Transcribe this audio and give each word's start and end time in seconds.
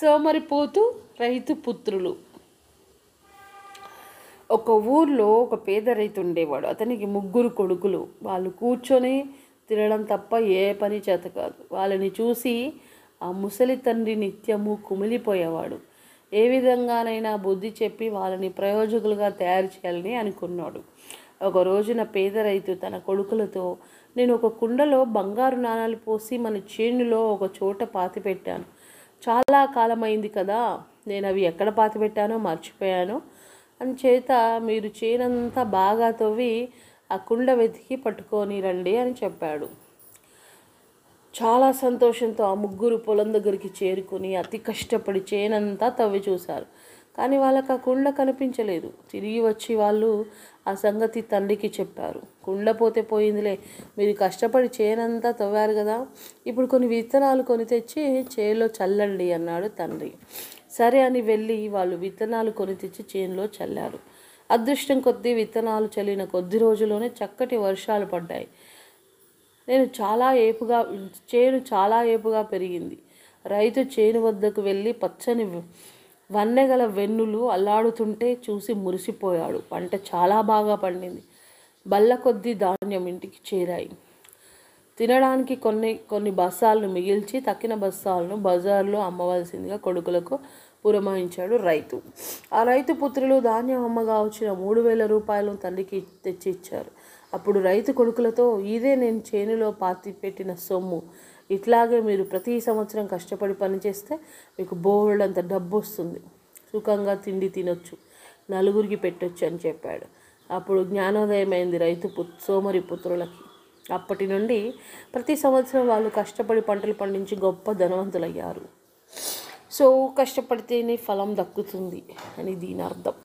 సోమరిపోతు 0.00 0.94
రైతు 1.20 1.54
పుత్రులు. 1.54 2.16
ఒక 4.50 4.70
ఊర్లో 4.70 5.34
ఒక 5.34 5.68
పేద 5.68 5.90
రైతు 5.90 6.20
ఉండేవాడు. 6.20 6.66
అతనికి 6.66 7.06
ముగ్గురు 7.06 7.48
కొడుకులు. 7.48 8.08
వాళ్ళు 8.22 8.50
కూర్చొని 8.50 9.24
తినడం 9.70 10.02
తప్ప 10.02 10.38
ఏ 10.38 10.72
పని 10.72 11.02
చేత 11.08 11.24
కాదు. 11.24 11.54
వాళ్ళని 11.72 12.10
చూసి 12.20 12.72
ఆ 13.22 13.30
ముసలి 13.30 13.76
తండ్రి 13.76 14.16
నిత్యము 14.16 14.78
కుమిలిపోయేవాడు. 14.86 15.78
ఏ 16.34 16.48
విధంగానైనా 16.48 17.36
బుద్ధి 17.36 17.74
చెప్పి 17.82 18.08
వాళ్ళని 18.08 18.48
ప్రయోజకులుగా 18.48 19.28
తయారు 19.28 19.66
చేయాలని 19.66 20.14
అనుకున్నాడు. 20.14 20.80
ఒక 21.44 21.58
రోజున 21.58 22.02
పేద 22.02 22.38
రైతు 22.38 22.74
తన 22.74 22.98
కొడుకులతో 22.98 23.76
నేను 24.16 24.34
ఒక 24.34 24.46
కుండలో 24.46 25.04
బంగారు 25.04 25.56
నాణాలు 25.56 25.96
పోసి 25.96 26.38
మన 26.38 26.56
చేనులో 26.56 27.32
ఒక 27.32 27.50
చోట 27.62 27.84
పాతి 27.84 28.20
పెట్టాను 28.20 28.75
చాలా 29.22 29.64
కాలమైంది 29.76 30.28
కదా. 30.28 30.60
నేను 31.08 31.26
అవి 31.28 31.42
ఎక్కడ 31.42 31.68
పాతిపెట్టానో 31.68 32.38
మర్చిపోయాను. 32.38 33.16
చేత 34.02 34.32
మీరు 34.68 34.88
చేనంతా 35.00 35.62
బాగా 35.78 36.10
తవ్వి 36.10 36.54
ఆ 37.10 37.16
కుండ 37.16 37.50
వెతికి 37.50 37.96
పట్టుకొని 37.96 38.60
రండి 38.60 38.94
అని 38.96 39.14
చెప్పాడు. 39.24 39.66
చాలా 41.34 41.72
సంతోషంతో 41.72 42.44
ఆ 42.44 42.54
ముగ్గురు 42.54 42.96
పొలం 42.96 43.32
దగ్గరికి 43.32 43.70
చేరుకుని 43.80 44.36
అతి 44.36 44.58
కష్టపడి 44.58 45.22
చేనంతా 45.34 45.88
తవ్వి 45.88 46.22
చూశారు. 46.28 46.66
కానీ 47.18 47.36
వాళ్ళకి 47.38 47.72
ఆ 47.72 47.76
కుండ 47.76 48.10
కనిపించలేదు. 48.10 48.92
తిరిగి 49.12 49.40
వచ్చి 49.40 49.74
వాళ్ళు 49.74 50.26
ఆ 50.68 50.74
సంగతి 50.74 51.20
తండ్రికి 51.20 51.72
చెప్పారు. 51.80 52.20
కుండ 52.44 52.70
పోతే 52.70 53.02
పోయిందిలే. 53.02 53.58
మీరు 53.98 54.12
కష్టపడి 54.12 54.70
చేనంతా 54.80 55.30
తవ్వారు 55.30 55.72
కదా. 55.72 56.06
ఇప్పుడు 56.46 56.66
కొన్ని 56.66 56.88
విత్తనాలు 56.88 57.42
కొని 57.42 57.64
తెచ్చి 57.64 58.26
చేలో 58.34 58.66
చల్లండి 58.66 59.32
అన్నాడు 59.32 59.68
తండ్రి. 59.68 60.12
సరే 60.70 61.00
అని 61.00 61.20
వెళ్ళి 61.20 61.68
వాళ్ళు 61.68 61.96
విత్తనాలు 61.96 62.50
కొని 62.50 62.74
తెచ్చి 62.74 63.04
చేనులో 63.12 63.48
చల్లారు. 63.56 63.98
అదృష్టం 64.50 65.00
కొద్దీ 65.00 65.34
విత్తనాలు 65.34 65.88
చల్లిన 65.98 66.24
కొద్ది 66.24 66.58
రోజుల్లోనే 66.58 67.08
చక్కటి 67.08 67.56
వర్షాలు 67.56 68.06
పడ్డాయి. 68.06 68.46
నేను 69.68 69.84
చాలా 70.00 70.34
ఏపుగా 70.34 70.78
చేను 71.34 71.58
చాలా 71.72 72.04
ఏపుగా 72.04 72.42
పెరిగింది. 72.42 72.98
రైతు 73.46 73.80
చేను 73.80 74.20
వద్దకు 74.20 74.60
వెళ్ళి 74.60 74.92
పచ్చని 74.92 75.44
వన్నెగల 76.30 76.84
వెన్నులు 76.84 77.50
అల్లాడుతుంటే 77.50 78.38
చూసి 78.50 78.72
మురిసిపోయాడు. 78.74 79.58
పంట 79.72 79.90
చాలా 79.94 80.40
బాగా 80.40 80.74
పండింది. 80.74 81.22
బల్ల 81.86 82.14
కొద్దీ 82.14 82.54
ధాన్యం 82.54 83.06
ఇంటికి 83.06 83.38
చేరాయి. 83.48 83.90
తినడానికి 84.98 85.54
కొన్ని 85.56 85.90
కొన్ని 86.10 86.30
బస్సాలను 86.30 86.88
మిగిల్చి 86.88 87.40
తక్కిన 87.40 87.74
బస్సాలను 87.74 88.36
బజార్లో 88.36 88.98
అమ్మవలసిందిగా 89.00 89.76
కొడుకులకు 89.76 90.38
పురమాయించాడు 90.84 91.56
రైతు. 91.56 92.02
ఆ 92.54 92.62
రైతు 92.62 92.92
పుత్రులు 92.92 93.40
ధాన్యం 93.40 93.84
అమ్మగా 93.84 94.22
వచ్చిన 94.22 94.52
మూడు 94.52 94.80
వేల 94.80 95.06
రూపాయలను 95.06 95.56
తండ్రికి 95.56 95.98
తెచ్చి 96.24 96.48
ఇచ్చారు 96.52 96.90
అప్పుడు 97.34 97.60
రైతు 97.60 97.92
కొడుకులతో 97.92 98.58
ఇదే 98.60 98.94
నేను 98.94 99.20
చేనులో 99.28 99.70
పాతి 99.70 100.12
పెట్టిన 100.12 100.54
సొమ్ము. 100.54 101.02
ఇట్లాగే 101.50 102.00
మీరు 102.00 102.22
ప్రతి 102.22 102.60
సంవత్సరం 102.60 103.06
కష్టపడి 103.06 103.54
పనిచేస్తే 103.54 104.14
మీకు 104.58 104.74
బోల్డంత 104.74 105.40
డబ్బు 105.40 105.76
వస్తుంది 105.76 106.20
సుఖంగా 106.72 107.14
తిండి 107.14 107.48
తినొచ్చు. 107.48 107.96
నలుగురికి 108.50 108.96
పెట్టొచ్చు 108.96 109.46
అని 109.46 109.58
చెప్పాడు. 109.66 110.06
అప్పుడు 110.54 110.84
జ్ఞానోదయమైంది 110.84 111.78
రైతు 111.78 112.08
పుత్ 112.08 112.34
సోమరి 112.46 112.80
పుత్రులకి 112.80 113.38
అప్పటి 113.92 114.26
నుండి 114.26 114.74
ప్రతి 115.14 115.36
సంవత్సరం 115.36 115.88
వాళ్ళు 115.88 116.10
కష్టపడి 116.10 116.60
పంటలు 116.60 116.92
పండించి 116.92 117.38
గొప్ప 117.38 117.72
ధనవంతులయ్యారు. 117.72 118.62
సో 119.70 120.14
కష్టపడితేనే 120.18 120.96
ఫలం 120.96 121.36
దక్కుతుంది 121.36 122.02
అని 122.38 122.54
దీని 122.54 122.82
అర్థం. 122.82 123.12